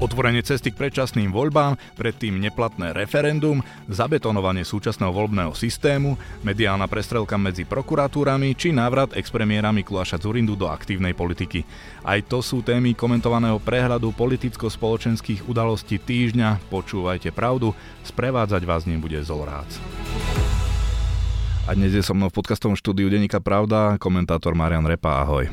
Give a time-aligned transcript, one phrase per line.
[0.00, 7.68] Otvorenie cesty k predčasným voľbám, predtým neplatné referendum, zabetonovanie súčasného voľbného systému, mediálna prestrelka medzi
[7.68, 11.68] prokuratúrami či návrat expremiéra Mikuláša Zurindu do aktívnej politiky.
[12.00, 16.72] Aj to sú témy komentovaného prehľadu politicko-spoločenských udalostí týždňa.
[16.72, 17.76] Počúvajte pravdu,
[18.08, 19.68] sprevádzať vás nebude Zolrác.
[21.68, 25.28] A dnes je so mnou v podcastovom štúdiu Denika Pravda komentátor Marian Repa.
[25.28, 25.52] Ahoj.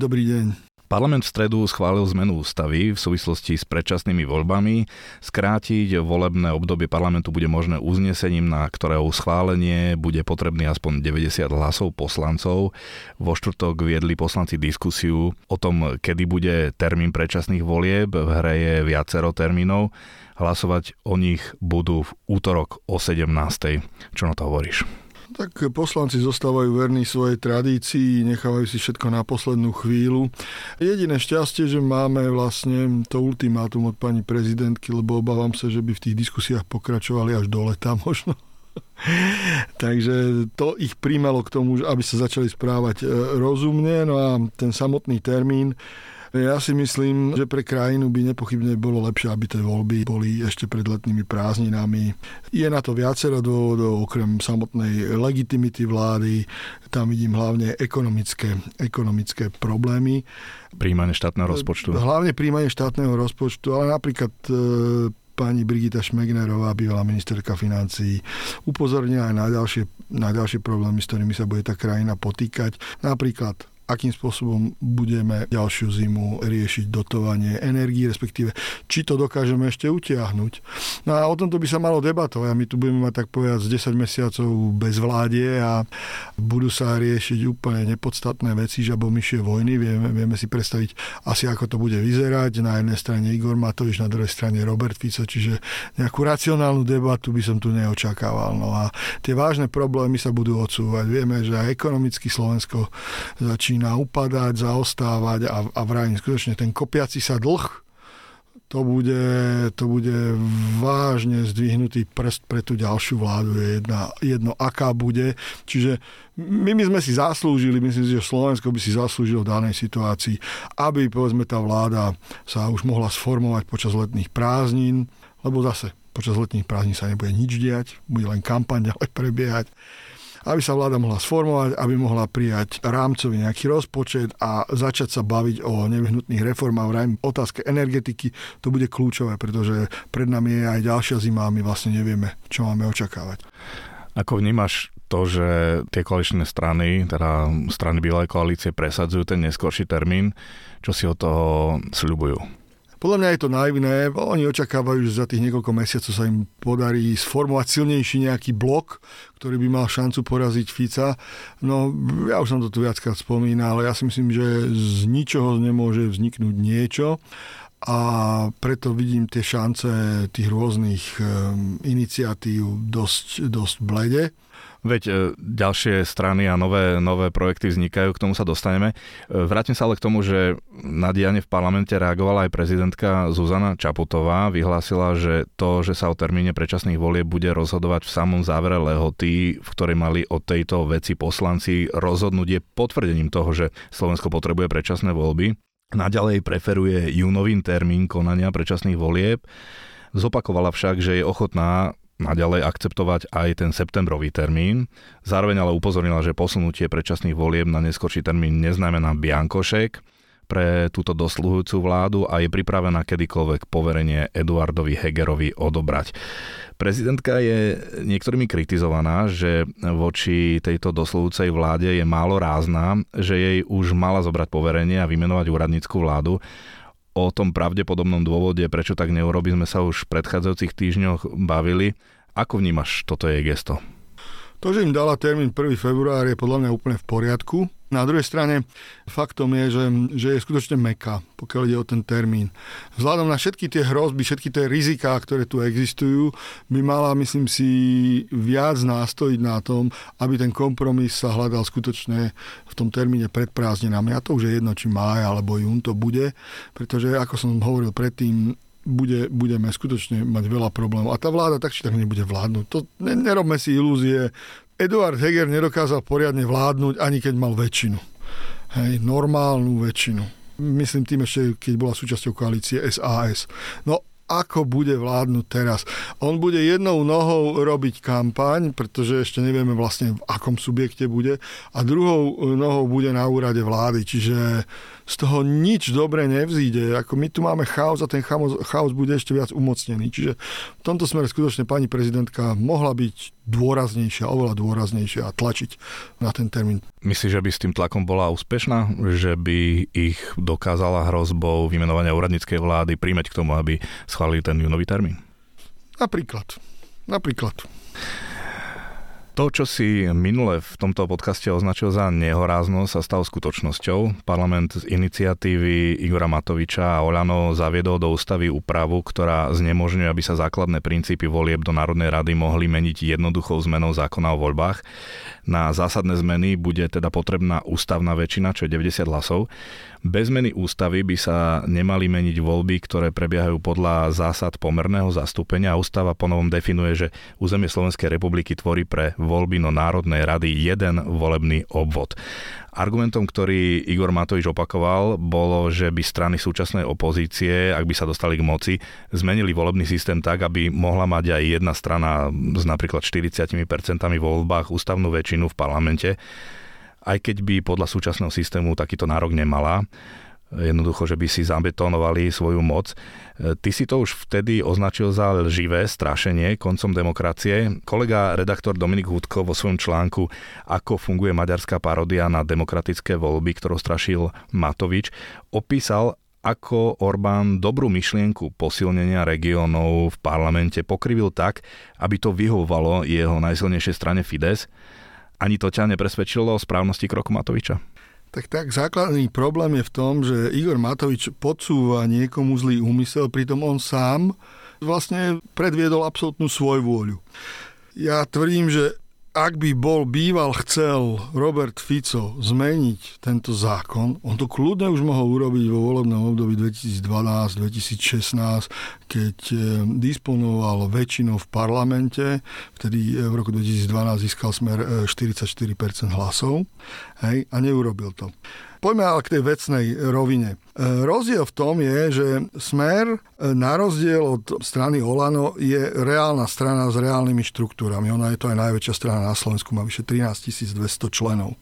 [0.00, 0.71] Dobrý deň.
[0.92, 4.84] Parlament v stredu schválil zmenu ústavy v súvislosti s predčasnými voľbami.
[5.24, 11.96] Skrátiť volebné obdobie parlamentu bude možné uznesením, na ktorého schválenie bude potrebný aspoň 90 hlasov
[11.96, 12.76] poslancov.
[13.16, 18.12] Vo štvrtok viedli poslanci diskusiu o tom, kedy bude termín predčasných volieb.
[18.12, 19.96] V hre je viacero termínov.
[20.36, 23.32] Hlasovať o nich budú v útorok o 17.
[24.12, 25.01] Čo na to hovoríš?
[25.32, 30.28] Tak poslanci zostávajú verní svojej tradícii, nechávajú si všetko na poslednú chvíľu.
[30.76, 35.96] Jediné šťastie, že máme vlastne to ultimátum od pani prezidentky, lebo obávam sa, že by
[35.96, 38.36] v tých diskusiách pokračovali až do leta možno.
[39.76, 43.06] Takže to ich príjmalo k tomu, aby sa začali správať e,
[43.40, 44.04] rozumne.
[44.06, 45.74] No a ten samotný termín
[46.32, 50.64] ja si myslím, že pre krajinu by nepochybne bolo lepšie, aby tie voľby boli ešte
[50.64, 52.16] pred letnými prázdninami.
[52.48, 56.48] Je na to viacero dôvodov, okrem samotnej legitimity vlády.
[56.88, 60.24] Tam vidím hlavne ekonomické, ekonomické problémy.
[60.80, 61.92] Príjmanie štátneho rozpočtu.
[61.92, 64.52] Hlavne príjmanie štátneho rozpočtu, ale napríklad e,
[65.36, 68.24] pani Brigita Šmegnerová, bývalá ministerka financí,
[68.64, 69.82] upozornila aj na ďalšie,
[70.16, 72.80] na ďalšie problémy, s ktorými sa bude tá krajina potýkať.
[73.04, 78.54] Napríklad akým spôsobom budeme ďalšiu zimu riešiť dotovanie energii, respektíve
[78.88, 80.52] či to dokážeme ešte utiahnuť.
[81.04, 83.68] No a o tomto by sa malo debatovať my tu budeme mať tak povedať z
[83.90, 85.82] 10 mesiacov bez vládie a
[86.38, 89.82] budú sa riešiť úplne nepodstatné veci, žabomyšie vojny.
[89.82, 90.94] Vieme, vieme si predstaviť
[91.26, 92.62] asi, ako to bude vyzerať.
[92.62, 95.58] Na jednej strane Igor Matovič, na druhej strane Robert Fico, čiže
[95.98, 98.54] nejakú racionálnu debatu by som tu neočakával.
[98.54, 101.10] No a tie vážne problémy sa budú odsúvať.
[101.10, 102.86] Vieme, že aj ekonomicky Slovensko
[103.42, 107.64] začína začína upadať, zaostávať a, a vrajím, skutočne ten kopiaci sa dlh,
[108.68, 109.24] to bude,
[109.76, 110.16] to bude
[110.80, 113.56] vážne zdvihnutý prst pre tú ďalšiu vládu.
[113.56, 115.36] Je jedna, jedno, aká bude.
[115.68, 116.00] Čiže
[116.36, 120.36] my by sme si zaslúžili, myslím si, že Slovensko by si zaslúžilo v danej situácii,
[120.80, 122.16] aby povedzme tá vláda
[122.48, 125.08] sa už mohla sformovať počas letných prázdnin,
[125.44, 129.66] lebo zase počas letných prázdnin sa nebude nič diať, bude len kampaň ďalej prebiehať
[130.46, 135.62] aby sa vláda mohla sformovať, aby mohla prijať rámcový nejaký rozpočet a začať sa baviť
[135.62, 136.88] o nevyhnutných reformách.
[136.90, 141.60] Vrajím, otázke energetiky, to bude kľúčové, pretože pred nami je aj ďalšia zima a my
[141.62, 143.46] vlastne nevieme, čo máme očakávať.
[144.12, 145.48] Ako vnímaš to, že
[145.92, 150.32] tie koaličné strany, teda strany Bielej koalície presadzujú ten neskorší termín,
[150.80, 152.61] čo si od toho sľubujú?
[153.02, 153.94] Podľa mňa je to naivné.
[154.14, 159.02] Oni očakávajú, že za tých niekoľko mesiacov sa im podarí sformovať silnejší nejaký blok,
[159.42, 161.18] ktorý by mal šancu poraziť Fica.
[161.66, 161.90] No,
[162.30, 166.06] ja už som to tu viackrát spomínal, ale ja si myslím, že z ničoho nemôže
[166.14, 167.18] vzniknúť niečo
[167.82, 167.98] a
[168.62, 169.90] preto vidím tie šance
[170.30, 174.30] tých rôznych ehm, iniciatív dosť, dosť blede.
[174.82, 178.98] Veď e, ďalšie strany a nové, nové projekty vznikajú, k tomu sa dostaneme.
[179.30, 183.78] E, vrátim sa ale k tomu, že na dianie v parlamente reagovala aj prezidentka Zuzana
[183.78, 184.50] Čaputová.
[184.50, 189.62] Vyhlásila, že to, že sa o termíne predčasných volieb bude rozhodovať v samom závere lehoty,
[189.62, 195.14] v ktorej mali o tejto veci poslanci rozhodnúť, je potvrdením toho, že Slovensko potrebuje predčasné
[195.14, 195.54] voľby.
[195.94, 199.46] Naďalej preferuje júnový termín konania predčasných volieb.
[200.10, 204.86] Zopakovala však, že je ochotná naďalej akceptovať aj ten septembrový termín.
[205.26, 210.00] Zároveň ale upozornila, že posunutie predčasných volieb na neskorší termín neznamená biankošek
[210.46, 216.12] pre túto dosluhujúcu vládu a je pripravená kedykoľvek poverenie Eduardovi Hegerovi odobrať.
[216.76, 223.96] Prezidentka je niektorými kritizovaná, že voči tejto dosluhujúcej vláde je málo rázna, že jej už
[223.96, 226.42] mala zobrať poverenie a vymenovať úradnícku vládu
[227.12, 231.92] O tom pravdepodobnom dôvode, prečo tak neurobi, sme sa už v predchádzajúcich týždňoch bavili.
[232.32, 233.76] Ako vnímaš toto jej gesto?
[234.62, 235.74] To, že im dala termín 1.
[235.74, 237.66] február je podľa mňa úplne v poriadku.
[237.92, 238.64] Na druhej strane
[239.04, 239.84] faktom je, že,
[240.16, 242.48] že je skutočne meka, pokiaľ ide o ten termín.
[242.96, 246.32] Vzhľadom na všetky tie hrozby, všetky tie riziká, ktoré tu existujú,
[246.72, 247.68] by mala, myslím si,
[248.32, 249.92] viac nástojiť na tom,
[250.22, 252.32] aby ten kompromis sa hľadal skutočne
[252.64, 254.16] v tom termíne pred prázdninami.
[254.16, 256.32] A to už je jedno, či máj alebo jún to bude,
[256.72, 261.14] pretože, ako som hovoril predtým, bude, budeme skutočne mať veľa problémov.
[261.14, 262.64] A tá vláda tak či tak nebude vládnuť.
[262.70, 264.30] To, ne, nerobme si ilúzie.
[264.76, 267.98] Eduard Heger nedokázal poriadne vládnuť, ani keď mal väčšinu.
[268.72, 270.22] Hej, normálnu väčšinu.
[270.58, 273.50] myslím tým ešte, keď bola súčasťou koalície SAS.
[273.84, 275.84] No ako bude vládnuť teraz.
[276.24, 281.36] On bude jednou nohou robiť kampaň, pretože ešte nevieme vlastne v akom subjekte bude
[281.76, 284.64] a druhou nohou bude na úrade vlády, čiže
[285.02, 286.94] z toho nič dobre nevzíde.
[286.94, 290.08] Ako my tu máme chaos a ten chaos, chaos bude ešte viac umocnený.
[290.08, 290.32] Čiže
[290.78, 295.70] v tomto smere skutočne pani prezidentka mohla byť dôraznejšia, oveľa dôraznejšia a tlačiť
[296.22, 296.78] na ten termín.
[297.02, 298.94] Myslíš, že by s tým tlakom bola úspešná?
[299.18, 299.58] Že by
[299.90, 305.18] ich dokázala hrozbou vymenovania úradníckej vlády príjmeť k tomu, aby schválili ten júnový termín?
[305.98, 306.58] Napríklad.
[307.10, 307.66] Napríklad.
[309.32, 314.28] To, čo si minule v tomto podcaste označil za nehoráznosť, sa stalo skutočnosťou.
[314.28, 320.36] Parlament z iniciatívy Igora Matoviča a Olano zaviedol do ústavy úpravu, ktorá znemožňuje, aby sa
[320.36, 324.84] základné princípy volieb do Národnej rady mohli meniť jednoduchou zmenou zákona o voľbách.
[325.48, 329.48] Na zásadné zmeny bude teda potrebná ústavná väčšina, čo je 90 hlasov.
[330.02, 336.10] Bez zmeny ústavy by sa nemali meniť voľby, ktoré prebiehajú podľa zásad pomerného zastúpenia ústava
[336.10, 337.08] ponovom definuje, že
[337.38, 342.18] územie Slovenskej republiky tvorí pre voľby no Národnej rady jeden volebný obvod.
[342.74, 348.34] Argumentom, ktorý Igor Matovič opakoval, bolo, že by strany súčasnej opozície, ak by sa dostali
[348.34, 348.74] k moci,
[349.14, 352.26] zmenili volebný systém tak, aby mohla mať aj jedna strana
[352.58, 353.54] s napríklad 40%
[354.18, 356.18] vo voľbách ústavnú väčšinu v parlamente
[357.02, 359.86] aj keď by podľa súčasného systému takýto nárok nemala
[360.52, 362.92] jednoducho, že by si zabetonovali svoju moc.
[363.40, 367.80] Ty si to už vtedy označil za lživé strašenie koncom demokracie.
[367.88, 370.28] Kolega redaktor Dominik Hudko vo svojom článku
[370.68, 375.08] Ako funguje maďarská parodia na demokratické voľby, ktorou strašil Matovič,
[375.48, 381.62] opísal, ako Orbán dobrú myšlienku posilnenia regiónov v parlamente pokrivil tak,
[382.02, 384.66] aby to vyhovovalo jeho najsilnejšej strane Fides
[385.42, 387.82] ani to ťa nepresvedčilo o správnosti kroku Matoviča?
[388.32, 393.60] Tak tak, základný problém je v tom, že Igor Matovič podsúva niekomu zlý úmysel, pritom
[393.60, 394.32] on sám
[394.80, 397.20] vlastne predviedol absolútnu svojvôľu.
[397.92, 398.96] Ja tvrdím, že
[399.32, 405.40] ak by bol býval chcel Robert Fico zmeniť tento zákon, on to kľudne už mohol
[405.40, 408.68] urobiť vo volebnom období 2012-2016,
[409.08, 412.44] keď eh, disponoval väčšinou v parlamente,
[412.76, 416.68] vtedy eh, v roku 2012 získal smer 44% eh, hlasov
[417.24, 418.28] hej, a neurobil to.
[418.82, 420.58] Poďme ale k tej vecnej rovine.
[420.74, 422.26] E, rozdiel v tom je, že
[422.58, 423.18] Smer e,
[423.54, 428.10] na rozdiel od strany Olano je reálna strana s reálnymi štruktúrami.
[428.10, 431.54] Ona je to aj najväčšia strana na Slovensku, má vyše 13 200 členov.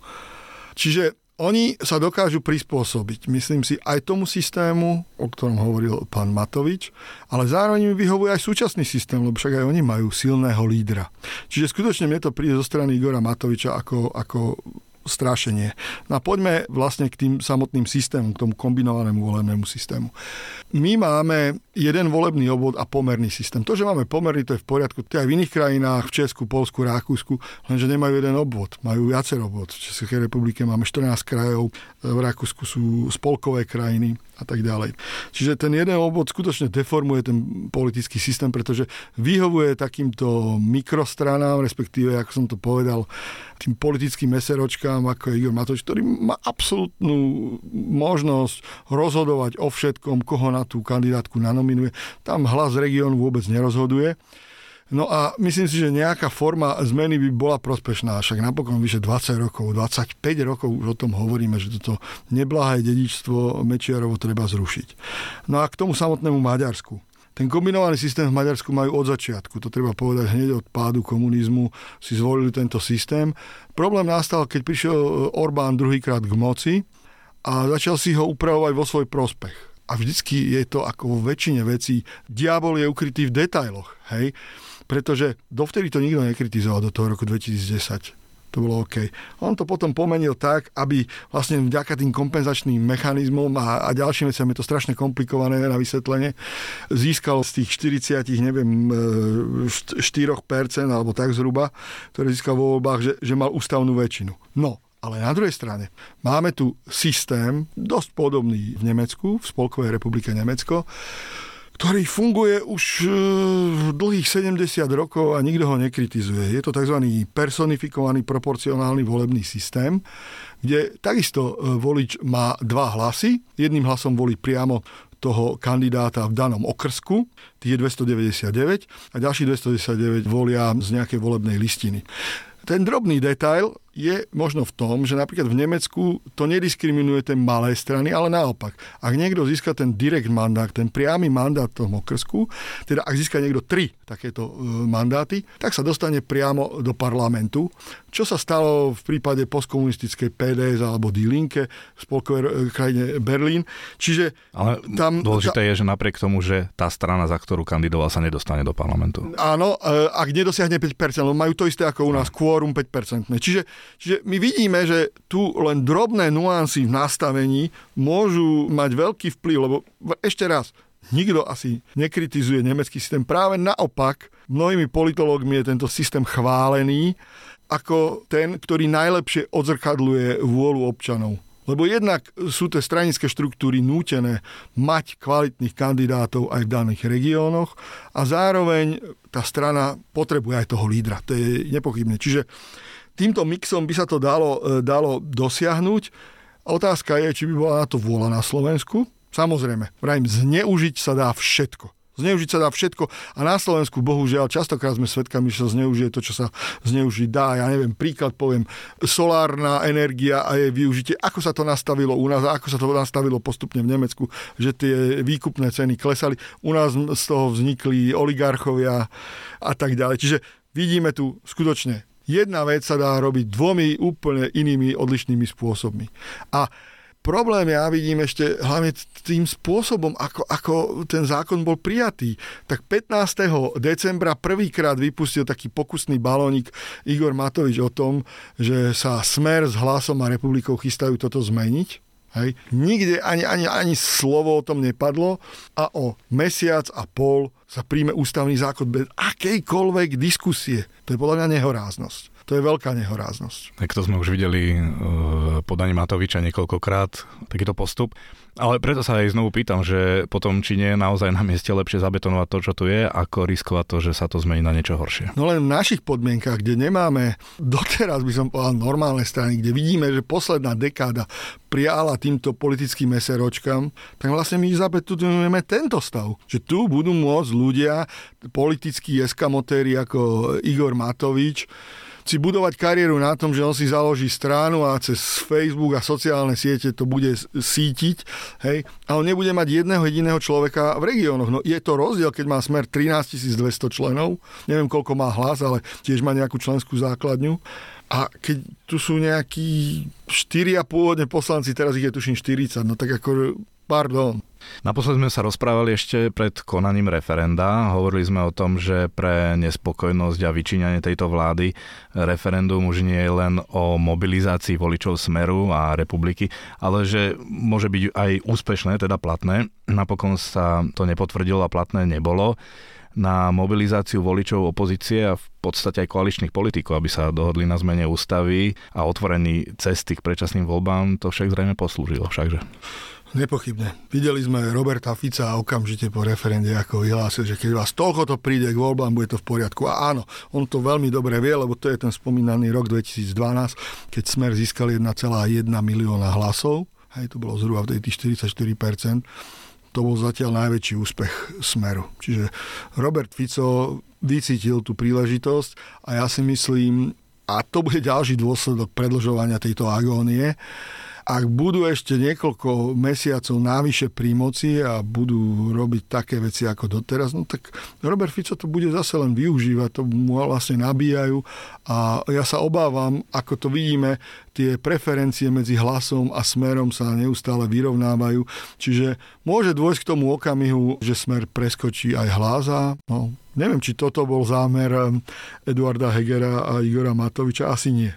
[0.72, 6.88] Čiže oni sa dokážu prispôsobiť, myslím si, aj tomu systému, o ktorom hovoril pán Matovič,
[7.32, 11.08] ale zároveň mi vyhovuje aj súčasný systém, lebo však aj oni majú silného lídra.
[11.49, 14.56] Čiže skutočne mne to príde zo strany Igora Matoviča ako, ako
[15.06, 15.73] strašenie.
[16.12, 20.12] No a poďme vlastne k tým samotným systémom, k tomu kombinovanému volebnému systému.
[20.76, 23.64] My máme jeden volebný obvod a pomerný systém.
[23.64, 25.02] To, že máme pomerný, to je v poriadku.
[25.02, 27.37] To aj v iných krajinách, v Česku, Polsku, Rakúsku,
[27.69, 29.73] lenže nemajú jeden obvod, majú viacero obvod.
[29.73, 34.97] V Českej republike máme 14 krajov, v Rakúsku sú spolkové krajiny a tak ďalej.
[35.37, 37.39] Čiže ten jeden obvod skutočne deformuje ten
[37.69, 38.89] politický systém, pretože
[39.21, 43.05] vyhovuje takýmto mikrostranám, respektíve, ako som to povedal,
[43.61, 47.61] tým politickým meseročkám, ako je Igor Matovič, ktorý má absolútnu
[48.01, 51.93] možnosť rozhodovať o všetkom, koho na tú kandidátku nanominuje.
[52.25, 54.17] Tam hlas regiónu vôbec nerozhoduje.
[54.91, 58.19] No a myslím si, že nejaká forma zmeny by bola prospešná.
[58.19, 62.03] Však napokon vyše 20 rokov, 25 rokov už o tom hovoríme, že toto
[62.35, 64.89] neblahé dedičstvo Mečiarovo treba zrušiť.
[65.47, 66.99] No a k tomu samotnému Maďarsku.
[67.31, 71.70] Ten kombinovaný systém v Maďarsku majú od začiatku, to treba povedať hneď od pádu komunizmu,
[72.03, 73.31] si zvolili tento systém.
[73.79, 74.99] Problém nastal, keď prišiel
[75.39, 76.75] Orbán druhýkrát k moci
[77.47, 79.55] a začal si ho upravovať vo svoj prospech.
[79.87, 83.94] A vždycky je to ako vo väčšine vecí, diabol je ukrytý v detailoch.
[84.11, 84.35] Hej?
[84.91, 88.19] Pretože dovtedy to nikto nekritizoval do toho roku 2010
[88.51, 89.06] to bolo OK.
[89.47, 94.51] On to potom pomenil tak, aby vlastne vďaka tým kompenzačným mechanizmom a, a ďalším veciam
[94.51, 96.35] je to strašne komplikované na vysvetlenie,
[96.91, 98.91] získal z tých 40, neviem,
[99.70, 101.70] 4% e, alebo tak zhruba,
[102.11, 104.35] ktoré získal vo voľbách, že, že mal ústavnú väčšinu.
[104.59, 105.89] No, ale na druhej strane
[106.27, 110.85] máme tu systém dosť podobný v Nemecku, v Spolkovej republike Nemecko,
[111.81, 113.05] ktorý funguje už e,
[113.96, 116.53] dlhých 70 rokov a nikto ho nekritizuje.
[116.53, 117.01] Je to tzv.
[117.32, 119.96] personifikovaný proporcionálny volebný systém,
[120.60, 123.41] kde takisto e, volič má dva hlasy.
[123.56, 124.84] Jedným hlasom volí priamo
[125.25, 127.25] toho kandidáta v danom okrsku,
[127.56, 132.05] tých je 299 a ďalší 299 volia z nejakej volebnej listiny.
[132.69, 137.77] Ten drobný detail je možno v tom, že napríklad v Nemecku to nediskriminuje tie malé
[137.77, 138.73] strany, ale naopak.
[139.05, 142.49] Ak niekto získa ten direct mandát, ten priamy mandát tom okrsku,
[142.89, 144.53] teda ak získa niekto tri takéto e,
[144.91, 147.71] mandáty, tak sa dostane priamo do parlamentu,
[148.11, 153.63] čo sa stalo v prípade postkomunistickej PDS alebo Die Linke v spolkovej e, krajine Berlín.
[154.01, 158.11] Čiže Ale tam, dôležité ta, je, že napriek tomu, že tá strana, za ktorú kandidoval,
[158.11, 159.31] sa nedostane do parlamentu.
[159.39, 163.31] Áno, e, ak nedosiahne 5%, lebo majú to isté ako u nás, quórum 5%.
[163.39, 163.63] Čiže,
[163.97, 169.77] čiže my vidíme, že tu len drobné nuancy v nastavení môžu mať veľký vplyv, lebo
[170.23, 170.70] ešte raz,
[171.11, 173.25] nikto asi nekritizuje nemecký systém.
[173.25, 177.17] Práve naopak, mnohými politológmi je tento systém chválený
[177.70, 181.39] ako ten, ktorý najlepšie odzrkadluje vôľu občanov.
[181.70, 184.43] Lebo jednak sú tie stranické štruktúry nútené
[184.75, 187.79] mať kvalitných kandidátov aj v daných regiónoch
[188.11, 188.99] a zároveň
[189.31, 191.23] tá strana potrebuje aj toho lídra.
[191.31, 192.19] To je nepochybné.
[192.19, 192.51] Čiže
[193.20, 196.08] týmto mixom by sa to dalo, e, dalo dosiahnuť.
[196.65, 199.05] Otázka je, či by bola na to vôľa na Slovensku.
[199.31, 201.93] Samozrejme, vrajím, zneužiť sa dá všetko.
[202.20, 206.20] Zneužiť sa dá všetko a na Slovensku bohužiaľ častokrát sme svedkami, že sa zneužije to,
[206.20, 206.46] čo sa
[206.84, 207.56] zneužiť dá.
[207.56, 208.69] Ja neviem, príklad poviem,
[209.00, 212.93] solárna energia a jej využitie, ako sa to nastavilo u nás a ako sa to
[212.93, 214.29] nastavilo postupne v Nemecku,
[214.60, 216.36] že tie výkupné ceny klesali.
[216.60, 219.08] U nás z toho vznikli oligarchovia
[219.62, 220.20] a tak ďalej.
[220.20, 220.36] Čiže
[220.77, 226.06] vidíme tu skutočne jedna vec sa dá robiť dvomi úplne inými odlišnými spôsobmi.
[226.55, 226.70] A
[227.20, 228.94] problém ja vidím ešte hlavne
[229.27, 230.72] tým spôsobom, ako, ako
[231.05, 232.39] ten zákon bol prijatý.
[232.70, 233.77] Tak 15.
[233.77, 236.72] decembra prvýkrát vypustil taký pokusný balónik
[237.05, 238.25] Igor Matovič o tom,
[238.56, 242.10] že sa Smer s hlasom a republikou chystajú toto zmeniť.
[242.31, 242.55] Hej.
[242.70, 245.43] Nikde ani, ani, ani slovo o tom nepadlo
[245.75, 250.91] a o mesiac a pol sa príjme ústavný zákon bez akejkoľvek diskusie.
[251.06, 252.30] To je podľa mňa nehoráznosť.
[252.49, 253.77] To je veľká nehoráznosť.
[253.77, 258.17] Tak to sme už videli v podaní Matoviča niekoľkokrát, takýto postup.
[258.59, 262.03] Ale preto sa aj znovu pýtam, že potom, či nie je naozaj na mieste lepšie
[262.03, 265.39] zabetonovať to, čo tu je, ako riskovať to, že sa to zmení na niečo horšie.
[265.39, 270.11] No len v našich podmienkach, kde nemáme doteraz, by som povedal, normálne strany, kde vidíme,
[270.11, 271.31] že posledná dekáda
[271.70, 276.35] priala týmto politickým meseročkám, tak vlastne my zabetonujeme tento stav.
[276.51, 278.11] Že tu budú môcť ľudia,
[278.51, 281.70] politickí eskamotéri ako Igor Matovič,
[282.24, 286.55] si budovať kariéru na tom, že on si založí stranu a cez Facebook a sociálne
[286.55, 288.17] siete to bude sítiť,
[288.67, 291.50] hej, a on nebude mať jedného jediného človeka v regiónoch.
[291.50, 295.84] No je to rozdiel, keď má smer 13 200 členov, neviem koľko má hlas, ale
[296.06, 297.58] tiež má nejakú členskú základňu.
[298.10, 302.98] A keď tu sú nejakí 4 a pôvodne poslanci, teraz ich je tuším 40, no
[302.98, 303.55] tak ako
[303.91, 304.39] Pardon.
[304.82, 307.93] Naposled sme sa rozprávali ešte pred konaním referenda.
[307.93, 311.72] Hovorili sme o tom, že pre nespokojnosť a vyčíňanie tejto vlády
[312.14, 316.48] referendum už nie je len o mobilizácii voličov Smeru a republiky,
[316.81, 319.69] ale že môže byť aj úspešné, teda platné.
[319.90, 322.56] Napokon sa to nepotvrdilo a platné nebolo
[323.19, 328.06] na mobilizáciu voličov opozície a v podstate aj koaličných politikov, aby sa dohodli na zmene
[328.06, 332.62] ústavy a otvorení cesty k predčasným voľbám, to však zrejme poslúžilo všakže.
[333.31, 334.10] Nepochybne.
[334.10, 338.67] Videli sme Roberta Fica okamžite po referende, ako vyhlásil, že keď vás toľko to príde
[338.67, 339.87] k voľbám, bude to v poriadku.
[339.87, 344.22] A áno, on to veľmi dobre vie, lebo to je ten spomínaný rok 2012, keď
[344.27, 346.91] Smer získal 1,1 milióna hlasov.
[347.15, 349.22] Hej, to bolo zhruba v tej 44%.
[349.94, 352.10] To bol zatiaľ najväčší úspech Smeru.
[352.19, 352.51] Čiže
[352.99, 357.15] Robert Fico vycítil tú príležitosť a ja si myslím,
[357.46, 360.58] a to bude ďalší dôsledok predlžovania tejto agónie,
[361.31, 367.31] ak budú ešte niekoľko mesiacov návyše pri moci a budú robiť také veci ako doteraz,
[367.37, 367.70] no tak
[368.03, 371.46] Robert Fico to bude zase len využívať, to mu vlastne nabíjajú.
[371.87, 374.19] A ja sa obávam, ako to vidíme,
[374.51, 378.43] tie preferencie medzi hlasom a smerom sa neustále vyrovnávajú,
[378.82, 379.15] čiže
[379.46, 384.43] môže dôjsť k tomu okamihu, že smer preskočí aj hláza, no neviem, či toto bol
[384.43, 384.91] zámer
[385.67, 388.13] Eduarda Hegera a Igora Matoviča, asi nie.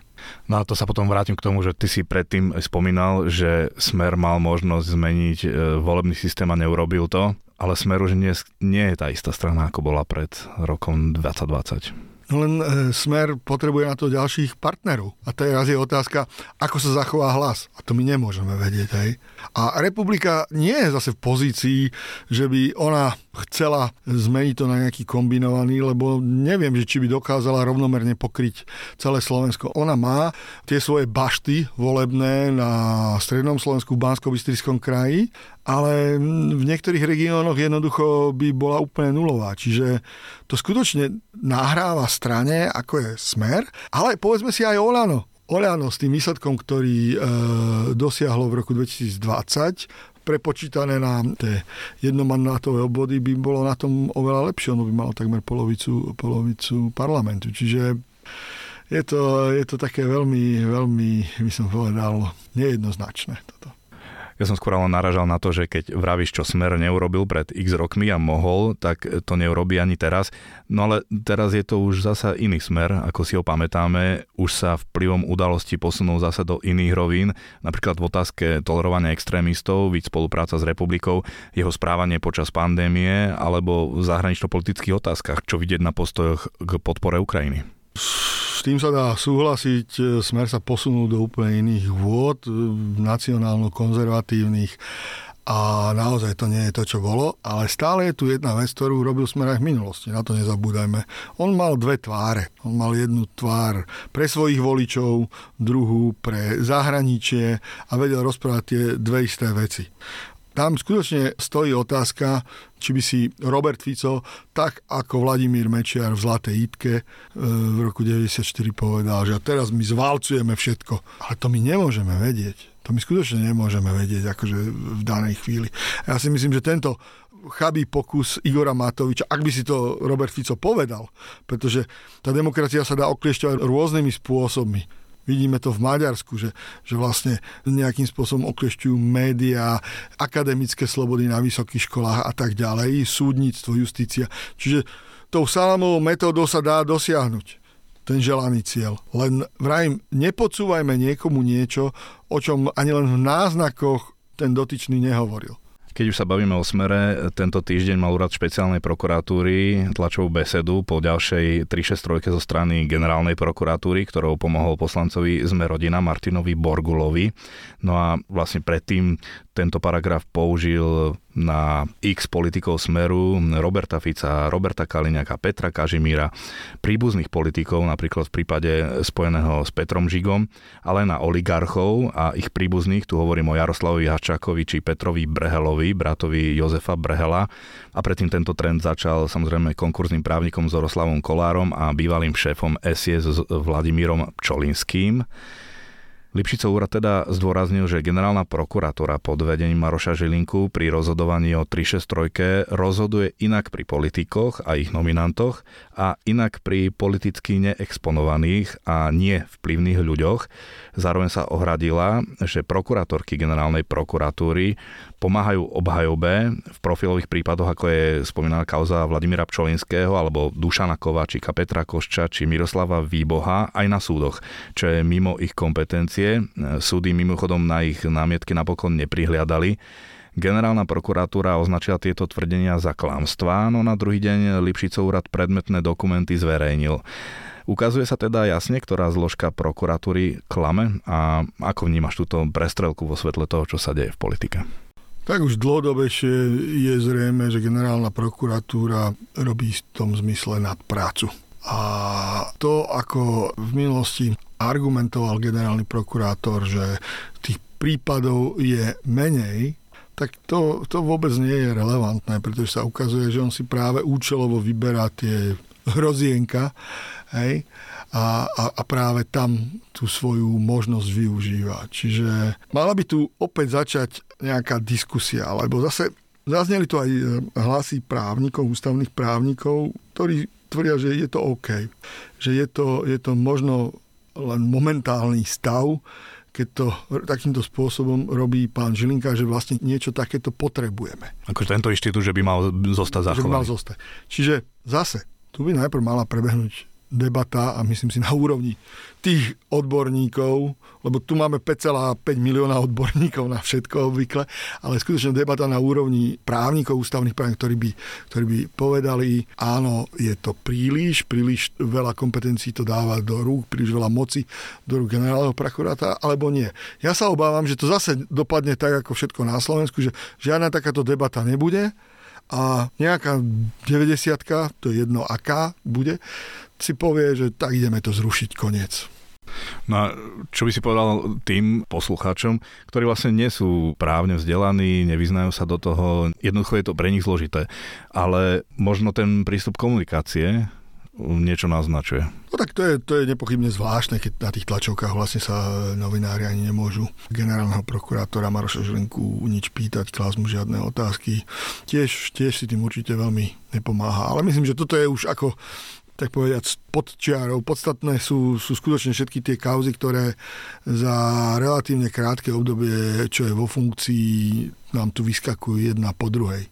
[0.48, 4.16] No a to sa potom vrátim k tomu, že ty si predtým spomínal, že Smer
[4.16, 5.50] mal možnosť zmeniť e,
[5.82, 9.80] volebný systém a neurobil to, ale Smer už nie, nie je tá istá strana, ako
[9.82, 12.13] bola pred rokom 2020.
[12.32, 12.66] No len e,
[12.96, 15.18] Smer potrebuje na to ďalších partnerov.
[15.28, 16.30] A teraz je otázka,
[16.62, 17.68] ako sa zachová hlas.
[17.76, 18.90] A to my nemôžeme vedieť.
[18.96, 19.10] Hej.
[19.58, 21.82] A republika nie je zase v pozícii,
[22.32, 23.18] že by ona
[23.50, 28.64] chcela zmeniť to na nejaký kombinovaný, lebo neviem, že či by dokázala rovnomerne pokryť
[29.02, 29.74] celé Slovensko.
[29.74, 30.30] Ona má
[30.70, 32.72] tie svoje bašty volebné na
[33.18, 34.30] strednom Slovensku, v bansko
[34.78, 36.20] kraji, ale
[36.52, 39.56] v niektorých regiónoch jednoducho by bola úplne nulová.
[39.56, 40.04] Čiže
[40.48, 43.64] to skutočne nahráva strane, ako je Smer,
[43.96, 45.32] ale povedzme si aj Olano.
[45.48, 47.18] Oľano s tým výsledkom, ktorý e,
[47.96, 51.68] dosiahlo v roku 2020, prepočítané na tie
[52.00, 54.72] jednomandátové obvody, by bolo na tom oveľa lepšie.
[54.72, 57.52] Ono by malo takmer polovicu, polovicu parlamentu.
[57.52, 58.00] Čiže
[58.88, 61.12] je to, je to také veľmi, veľmi,
[61.44, 63.83] by som povedal, nejednoznačné toto.
[64.42, 67.74] Ja som skôr ale naražal na to, že keď vravíš, čo Smer neurobil pred x
[67.78, 70.34] rokmi a mohol, tak to neurobí ani teraz.
[70.68, 74.26] No ale teraz je to už zasa iný smer, ako si ho pamätáme.
[74.38, 77.30] Už sa vplyvom udalosti posunul zase do iných rovín,
[77.62, 84.02] napríklad v otázke tolerovania extrémistov, víc spolupráca s republikou, jeho správanie počas pandémie alebo v
[84.06, 87.66] zahranično-politických otázkach, čo vidieť na postojoch k podpore Ukrajiny.
[88.54, 90.22] S tým sa dá súhlasiť.
[90.22, 92.46] Smer sa posunul do úplne iných vôd,
[93.02, 94.78] nacionálno-konzervatívnych
[95.44, 99.04] a naozaj to nie je to, čo bolo, ale stále je tu jedna vec, ktorú
[99.04, 101.04] robil Smer aj v minulosti, na to nezabúdajme.
[101.44, 102.56] On mal dve tváre.
[102.64, 103.84] On mal jednu tvár
[104.16, 105.28] pre svojich voličov,
[105.60, 109.84] druhú pre zahraničie a vedel rozprávať tie dve isté veci.
[110.54, 112.46] Tam skutočne stojí otázka,
[112.78, 114.22] či by si Robert Fico,
[114.54, 117.04] tak ako Vladimír Mečiar v Zlatej Itke e,
[117.38, 118.46] v roku 94
[118.78, 121.26] povedal, že teraz my zvalcujeme všetko.
[121.26, 122.86] Ale to my nemôžeme vedieť.
[122.86, 124.58] To my skutočne nemôžeme vedieť akože
[125.00, 125.74] v danej chvíli.
[126.06, 127.02] Ja si myslím, že tento
[127.50, 131.10] chabý pokus Igora Matoviča, ak by si to Robert Fico povedal,
[131.44, 131.90] pretože
[132.24, 136.52] tá demokracia sa dá okliešťovať rôznymi spôsobmi Vidíme to v Maďarsku, že,
[136.84, 139.80] že vlastne nejakým spôsobom oklešťujú médiá,
[140.20, 144.28] akademické slobody na vysokých školách a tak ďalej, súdnictvo, justícia.
[144.60, 144.84] Čiže
[145.32, 147.64] tou salamovou metódou sa dá dosiahnuť
[148.04, 149.00] ten želaný cieľ.
[149.16, 151.96] Len vrajím, nepodsúvajme niekomu niečo,
[152.28, 155.63] o čom ani len v náznakoch ten dotyčný nehovoril.
[155.94, 160.98] Keď už sa bavíme o smere, tento týždeň mal úrad špeciálnej prokuratúry tlačovú besedu po
[160.98, 167.30] ďalšej 363 zo strany generálnej prokuratúry, ktorou pomohol poslancovi sme rodina Martinovi Borgulovi.
[167.86, 169.22] No a vlastne predtým
[169.54, 176.30] tento paragraf použil na x politikov Smeru, Roberta Fica, Roberta Kaliňaka, Petra Kažimíra,
[176.82, 180.50] príbuzných politikov, napríklad v prípade spojeného s Petrom Žigom,
[180.86, 186.54] ale na oligarchov a ich príbuzných, tu hovorím o Jaroslavovi Hačákovi či Petrovi Brehelovi, bratovi
[186.58, 187.50] Jozefa Brehela.
[187.94, 194.34] A predtým tento trend začal samozrejme konkurzným právnikom Zoroslavom Kolárom a bývalým šéfom SIS Vladimírom
[194.42, 195.26] Čolinským.
[196.34, 202.74] Lipšicov úrad teda zdôraznil, že generálna prokuratúra pod vedením Maroša Žilinku pri rozhodovaní o 363
[202.74, 205.62] rozhoduje inak pri politikoch a ich nominantoch
[205.94, 210.50] a inak pri politicky neexponovaných a nie vplyvných ľuďoch.
[210.98, 214.74] Zároveň sa ohradila, že prokurátorky generálnej prokuratúry
[215.22, 221.86] pomáhajú obhajobe v profilových prípadoch, ako je spomínaná kauza Vladimíra Pčolinského alebo Dušana Kovačika, Petra
[221.86, 224.42] Košča či Miroslava Výboha aj na súdoch,
[224.74, 226.23] čo je mimo ich kompetencie.
[226.80, 229.78] Súdy mimochodom na ich námietky napokon neprihliadali.
[230.34, 236.34] Generálna prokuratúra označila tieto tvrdenia za klamstvá, no na druhý deň Lipšicov úrad predmetné dokumenty
[236.34, 237.06] zverejnil.
[237.70, 243.46] Ukazuje sa teda jasne, ktorá zložka prokuratúry klame a ako vnímaš túto prestrelku vo svetle
[243.46, 244.58] toho, čo sa deje v politike?
[245.24, 246.34] Tak už dlhodobejšie
[246.82, 251.32] je zrejme, že generálna prokuratúra robí v tom zmysle nad prácu.
[251.64, 251.80] A
[252.60, 254.36] to, ako v minulosti
[254.68, 257.00] argumentoval generálny prokurátor, že
[257.44, 259.76] tých prípadov je menej,
[260.14, 264.62] tak to, to vôbec nie je relevantné, pretože sa ukazuje, že on si práve účelovo
[264.62, 265.58] vyberá tie
[265.90, 266.72] hrozienka
[267.34, 267.66] hej,
[268.14, 269.58] a, a, a práve tam
[269.92, 271.90] tú svoju možnosť využíva.
[271.90, 276.14] Čiže mala by tu opäť začať nejaká diskusia, lebo zase
[276.48, 277.24] zazneli tu aj e,
[277.56, 281.88] hlasy právnikov, ústavných právnikov, ktorí tvrdia, že je to OK.
[282.40, 283.96] Že je to, je to možno
[284.38, 286.02] len momentálny stav,
[286.54, 286.86] keď to
[287.26, 291.34] takýmto spôsobom robí pán Žilinka, že vlastne niečo takéto potrebujeme.
[291.50, 293.42] Akože tento inštitút, že by mal zostať zachovaný.
[293.42, 293.96] Že by mal zostať.
[294.30, 294.54] Čiže
[294.86, 298.74] zase, tu by najprv mala prebehnúť debata a myslím si na úrovni
[299.24, 304.44] tých odborníkov, lebo tu máme 5,5 milióna odborníkov na všetko obvykle,
[304.84, 307.90] ale skutočne debata na úrovni právnikov, ústavných právnikov, ktorí by,
[308.28, 313.96] ktorí by povedali, áno, je to príliš, príliš veľa kompetencií to dáva do rúk, príliš
[313.96, 314.44] veľa moci
[314.84, 316.68] do rúk generálneho prokuráta, alebo nie.
[317.00, 320.12] Ja sa obávam, že to zase dopadne tak, ako všetko na Slovensku, že
[320.44, 321.96] žiadna takáto debata nebude,
[322.54, 323.42] a nejaká
[323.90, 326.22] 90 to je jedno aká bude,
[326.78, 329.10] si povie, že tak ideme to zrušiť, koniec.
[329.86, 330.06] No a
[330.50, 335.78] čo by si povedal tým poslucháčom, ktorí vlastne nie sú právne vzdelaní, nevyznajú sa do
[335.78, 337.70] toho, jednoducho je to pre nich zložité,
[338.10, 340.70] ale možno ten prístup komunikácie
[341.18, 342.26] niečo naznačuje.
[342.50, 345.56] No tak to je, to je nepochybne zvláštne, keď na tých tlačovkách vlastne sa
[345.94, 351.46] novinári ani nemôžu generálneho prokurátora Maroša Žilinku nič pýtať, klásť mu žiadne otázky.
[351.86, 354.34] Tiež, tiež si tým určite veľmi nepomáha.
[354.34, 355.54] Ale myslím, že toto je už ako
[356.14, 357.66] tak povedať, pod čiarou.
[357.66, 360.38] Podstatné sú, sú skutočne všetky tie kauzy, ktoré
[360.86, 361.16] za
[361.58, 366.70] relatívne krátke obdobie, čo je vo funkcii, nám tu vyskakujú jedna po druhej.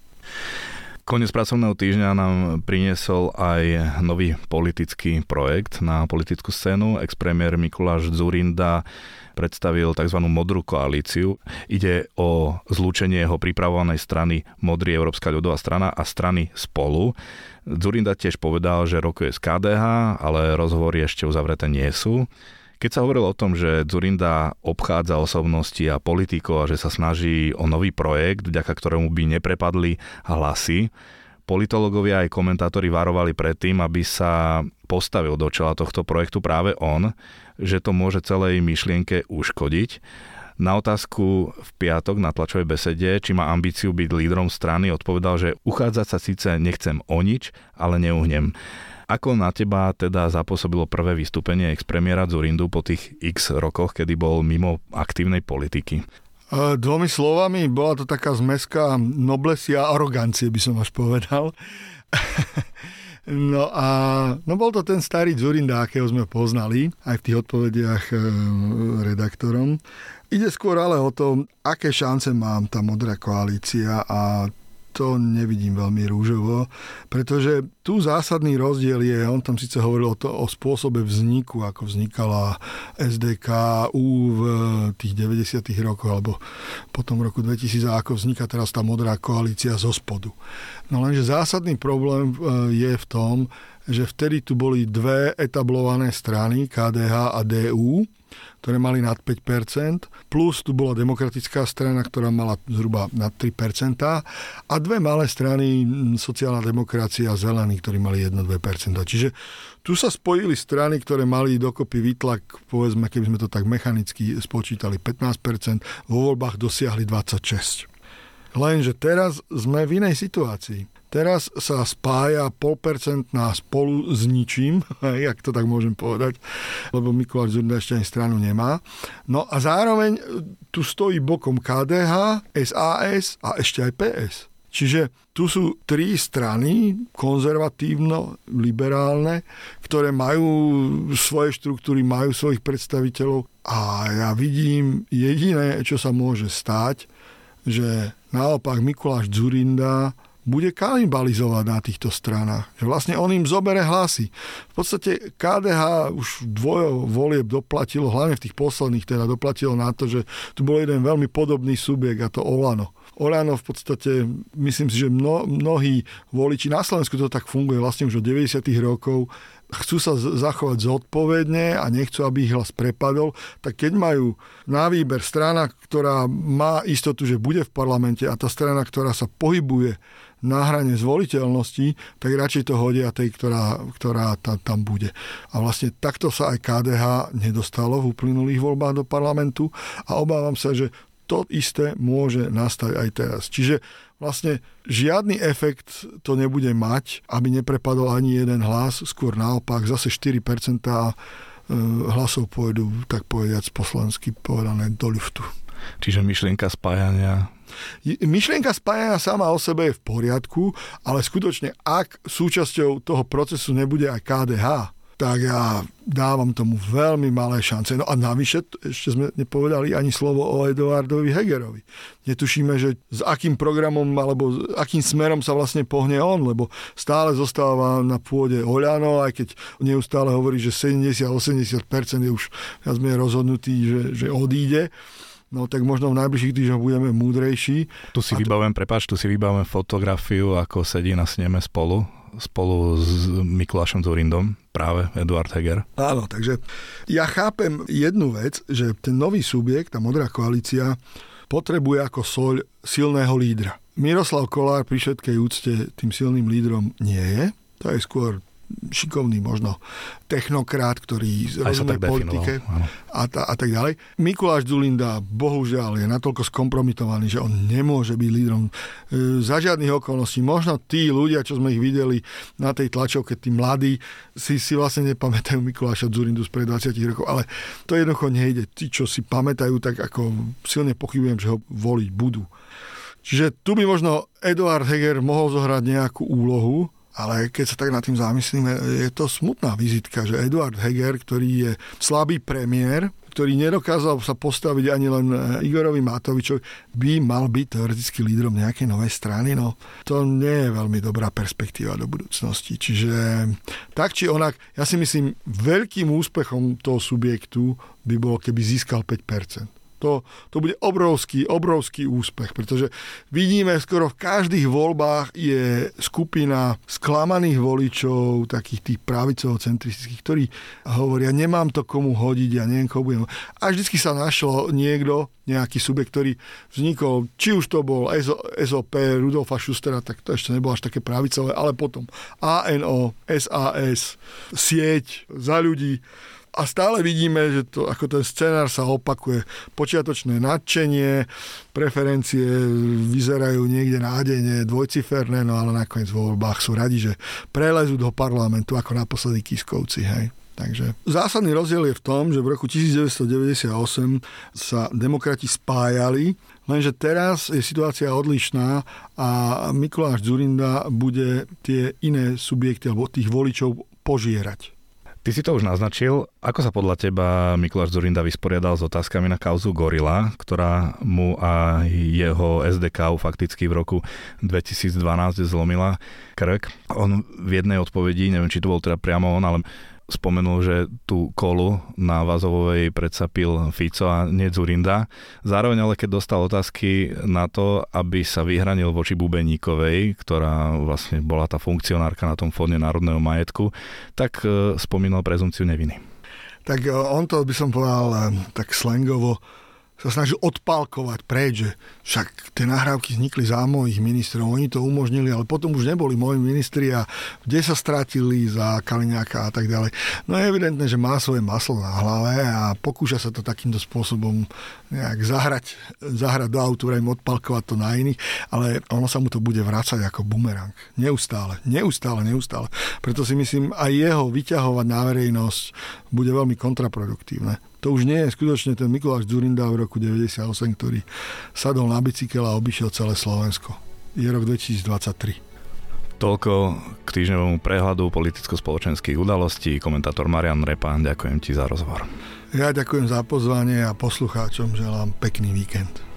[1.01, 7.01] Konec pracovného týždňa nám priniesol aj nový politický projekt na politickú scénu.
[7.01, 8.85] Ex-premiér Mikuláš Zurinda
[9.33, 10.19] predstavil tzv.
[10.29, 11.41] modrú koalíciu.
[11.65, 17.17] Ide o zlúčenie jeho pripravovanej strany Modrý Európska ľudová strana a strany Spolu.
[17.65, 19.83] Zurinda tiež povedal, že rokuje z KDH,
[20.21, 22.29] ale rozhovory ešte uzavreté nie sú.
[22.81, 27.53] Keď sa hovorilo o tom, že Zurinda obchádza osobnosti a politikov a že sa snaží
[27.53, 30.89] o nový projekt, vďaka ktorému by neprepadli hlasy,
[31.45, 37.13] politológovia aj komentátori varovali pred tým, aby sa postavil do čela tohto projektu práve on,
[37.61, 40.01] že to môže celej myšlienke uškodiť.
[40.57, 45.57] Na otázku v piatok na tlačovej besede, či má ambíciu byť lídrom strany, odpovedal, že
[45.69, 48.57] uchádzať sa síce nechcem o nič, ale neuhnem.
[49.11, 54.39] Ako na teba teda zapôsobilo prvé vystúpenie ex-premiéra Zurindu po tých x rokoch, kedy bol
[54.39, 56.07] mimo aktívnej politiky?
[56.51, 61.51] Dvomi slovami, bola to taká zmeska noblesia a arogancie, by som až povedal.
[63.29, 63.87] No a
[64.49, 68.15] no bol to ten starý Zurinda, akého sme poznali, aj v tých odpovediach e,
[69.13, 69.77] redaktorom.
[70.33, 74.49] Ide skôr ale o to, aké šance mám tá modrá koalícia a
[74.91, 76.67] to nevidím veľmi rúžovo,
[77.07, 81.89] pretože tu zásadný rozdiel je, on tam síce hovoril o, to, o spôsobe vzniku, ako
[81.89, 82.59] vznikala
[82.99, 84.41] SDKU v
[84.99, 85.65] tých 90.
[85.81, 86.31] rokoch, alebo
[86.91, 90.29] potom v roku 2000, a ako vzniká teraz tá modrá koalícia zo spodu.
[90.93, 92.35] No lenže zásadný problém e,
[92.75, 93.35] je v tom,
[93.87, 98.05] že vtedy tu boli dve etablované strany, KDH a DU,
[98.61, 103.97] ktoré mali nad 5%, plus tu bola demokratická strana, ktorá mala zhruba nad 3%,
[104.69, 105.83] a dve malé strany,
[106.15, 109.01] sociálna demokracia a zelený, ktorí mali 1-2%.
[109.01, 109.33] Čiže
[109.81, 115.01] tu sa spojili strany, ktoré mali dokopy výtlak, povedzme, keby sme to tak mechanicky spočítali,
[115.01, 117.89] 15%, vo voľbách dosiahli 26%.
[118.51, 120.90] Lenže teraz sme v inej situácii.
[121.11, 124.79] Teraz sa spája polpercentná spolu s ničím,
[125.27, 126.39] jak to tak môžem povedať,
[126.95, 128.79] lebo Mikuláš Zurda ešte ani stranu nemá.
[129.27, 130.15] No a zároveň
[130.71, 134.47] tu stojí bokom KDH, SAS a ešte aj PS.
[134.71, 139.43] Čiže tu sú tri strany, konzervatívno-liberálne,
[139.83, 140.47] ktoré majú
[141.11, 147.03] svoje štruktúry, majú svojich predstaviteľov a ja vidím jediné, čo sa môže stať,
[147.67, 152.65] že naopak Mikuláš Zurinda bude kanibalizovať na týchto stranách.
[152.81, 154.33] Že vlastne on im zobere hlasy.
[154.73, 160.09] V podstate KDH už dvojo volieb doplatilo, hlavne v tých posledných teda doplatilo na to,
[160.09, 160.25] že
[160.57, 162.93] tu bol jeden veľmi podobný subjekt a to Olano.
[163.21, 164.25] Olano v podstate,
[164.57, 166.01] myslím si, že mno, mnohí
[166.33, 168.65] voliči, na Slovensku to tak funguje vlastne už od 90.
[168.81, 169.29] rokov,
[169.71, 173.31] chcú sa zachovať zodpovedne a nechcú, aby ich hlas prepadol,
[173.63, 174.35] tak keď majú
[174.67, 179.31] na výber strana, ktorá má istotu, že bude v parlamente a tá strana, ktorá sa
[179.31, 179.95] pohybuje
[180.41, 185.13] na hrane zvoliteľnosti, tak radšej to hodia tej, ktorá, ktorá tam, tam bude.
[185.53, 187.05] A vlastne takto sa aj KDH
[187.37, 189.69] nedostalo v uplynulých voľbách do parlamentu
[190.09, 190.89] a obávam sa, že
[191.29, 193.41] to isté môže nastať aj teraz.
[193.47, 193.79] Čiže
[194.19, 200.37] vlastne žiadny efekt to nebude mať, aby neprepadol ani jeden hlas, skôr naopak, zase 4%
[200.37, 201.13] e,
[202.11, 205.39] hlasov pôjdu, tak povediať, poslansky povedané do ľuftu.
[206.03, 207.49] Čiže myšlienka spájania
[208.03, 210.71] Myšlienka spájania sama o sebe je v poriadku,
[211.05, 214.67] ale skutočne, ak súčasťou toho procesu nebude aj KDH,
[215.21, 217.93] tak ja dávam tomu veľmi malé šance.
[217.93, 221.85] No a navyše, ešte sme nepovedali ani slovo o Eduardovi Hegerovi.
[222.25, 227.37] Netušíme, že s akým programom alebo s akým smerom sa vlastne pohne on, lebo stále
[227.37, 229.47] zostáva na pôde Oľano, aj keď
[229.85, 231.85] neustále hovorí, že 70-80%
[232.25, 232.49] je už
[232.81, 234.89] viac menej rozhodnutý, že, že odíde
[235.51, 237.91] no tak možno v najbližších týždňoch budeme múdrejší.
[238.15, 242.07] Tu si vybavujem, prepáč, tu si vybavujem fotografiu, ako sedí na sneme spolu
[242.39, 245.83] spolu s Mikulášom Zurindom, práve Eduard Heger.
[245.99, 246.63] Áno, takže
[247.11, 250.95] ja chápem jednu vec, že ten nový subjekt, tá modrá koalícia,
[251.51, 253.75] potrebuje ako soľ silného lídra.
[253.99, 257.51] Miroslav Kolár pri všetkej úcte tým silným lídrom nie je.
[257.83, 258.39] To je skôr
[258.91, 259.79] šikovný možno
[260.27, 262.63] technokrát, ktorý rozumie politike
[263.11, 263.99] a, ta, a tak ďalej.
[264.19, 268.71] Mikuláš Zulinda bohužiaľ je natoľko skompromitovaný, že on nemôže byť lídrom e,
[269.43, 270.39] za žiadnych okolností.
[270.39, 272.23] Možno tí ľudia, čo sme ich videli
[272.59, 273.99] na tej tlačovke, tí mladí,
[274.31, 277.43] si, si vlastne nepamätajú Mikuláša Zulindu spred 20 rokov, ale
[277.83, 278.63] to jednoducho nejde.
[278.71, 280.31] Tí, čo si pamätajú, tak ako
[280.63, 282.47] silne pochybujem, že ho voliť budú.
[283.21, 288.03] Čiže tu by možno Eduard Heger mohol zohrať nejakú úlohu, ale keď sa tak nad
[288.03, 288.71] tým zamyslíme,
[289.07, 294.91] je to smutná vizitka, že Eduard Heger, ktorý je slabý premiér, ktorý nedokázal sa postaviť
[294.91, 295.31] ani len
[295.63, 296.59] Igorovi Matovičovi,
[296.99, 299.55] by mal byť teoreticky lídrom nejakej novej strany.
[299.55, 302.75] No, to nie je veľmi dobrá perspektíva do budúcnosti.
[302.75, 303.47] Čiže
[303.95, 309.80] tak či onak, ja si myslím, veľkým úspechom toho subjektu by bolo, keby získal 5%.
[310.01, 312.89] To, to bude obrovský, obrovský úspech, pretože
[313.29, 320.43] vidíme skoro v každých voľbách je skupina sklamaných voličov, takých tých pravicovo-centristických, ktorí
[320.89, 323.25] hovoria, nemám to komu hodiť, ja neviem, komu budem.
[323.61, 326.31] A vždycky sa našlo niekto, nejaký subjekt, ktorý
[326.69, 328.07] vznikol, či už to bol
[328.55, 332.05] SOP Rudolfa Schustera, tak to ešte nebolo až také pravicové, ale potom
[332.39, 334.21] ANO, SAS,
[334.53, 335.99] sieť za ľudí,
[336.51, 339.47] a stále vidíme, že to, ako ten scenár sa opakuje.
[339.71, 341.23] Počiatočné nadšenie,
[341.71, 342.43] preferencie
[343.07, 347.13] vyzerajú niekde nádejne dvojciferné, no ale nakoniec vo voľbách sú radi, že
[347.55, 350.03] prelezú do parlamentu ako naposledy Kiskovci.
[350.03, 350.35] Hej.
[350.51, 353.71] Takže zásadný rozdiel je v tom, že v roku 1998
[354.51, 356.35] sa demokrati spájali,
[356.67, 358.83] lenže teraz je situácia odlišná
[359.15, 359.29] a
[359.71, 364.80] Mikuláš Zurinda bude tie iné subjekty alebo tých voličov požierať.
[365.21, 366.25] Ty si to už naznačil.
[366.41, 371.85] Ako sa podľa teba Mikuláš Zurinda vysporiadal s otázkami na kauzu Gorila, ktorá mu a
[371.85, 373.97] jeho SDK fakticky v roku
[374.41, 374.97] 2012
[375.45, 376.01] zlomila
[376.33, 376.73] krk?
[376.97, 379.61] On v jednej odpovedi, neviem, či to bol teda priamo on, ale
[380.11, 380.75] spomenul, že
[381.07, 385.07] tú kolu na Vazovovej predsa pil Fico a nie Zurinda.
[385.47, 391.47] Zároveň ale keď dostal otázky na to, aby sa vyhranil voči Bubeníkovej, ktorá vlastne bola
[391.47, 393.71] tá funkcionárka na tom fóne národného majetku,
[394.13, 395.97] tak e, spomínal prezumciu neviny.
[396.67, 398.19] Tak e, on to by som povedal e,
[398.51, 399.39] tak slangovo
[400.01, 401.69] sa snažil odpálkovať preč, že
[402.01, 406.41] však tie nahrávky vznikli za mojich ministrov, oni to umožnili, ale potom už neboli moji
[406.41, 407.05] ministri a
[407.45, 409.93] kde sa stratili za Kaliňáka a tak ďalej.
[410.25, 414.49] No je evidentné, že má svoje maslo na hlave a pokúša sa to takýmto spôsobom
[414.89, 418.17] nejak zahrať, zahrať do autu, im odpalkovať to na iných,
[418.51, 420.73] ale ono sa mu to bude vrácať ako bumerang.
[420.97, 422.67] Neustále, neustále, neustále.
[422.99, 425.61] Preto si myslím, aj jeho vyťahovať na verejnosť
[426.09, 430.45] bude veľmi kontraproduktívne to už nie je skutočne ten Mikuláš Zurinda v roku 98,
[430.77, 431.01] ktorý
[431.51, 433.73] sadol na bicykel a obišiel celé Slovensko.
[434.13, 435.41] Je rok 2023.
[436.21, 439.81] Toľko k týždňovému prehľadu politicko-spoločenských udalostí.
[439.81, 442.05] Komentátor Marian Repa, ďakujem ti za rozhovor.
[442.53, 446.10] Ja ďakujem za pozvanie a poslucháčom želám pekný víkend.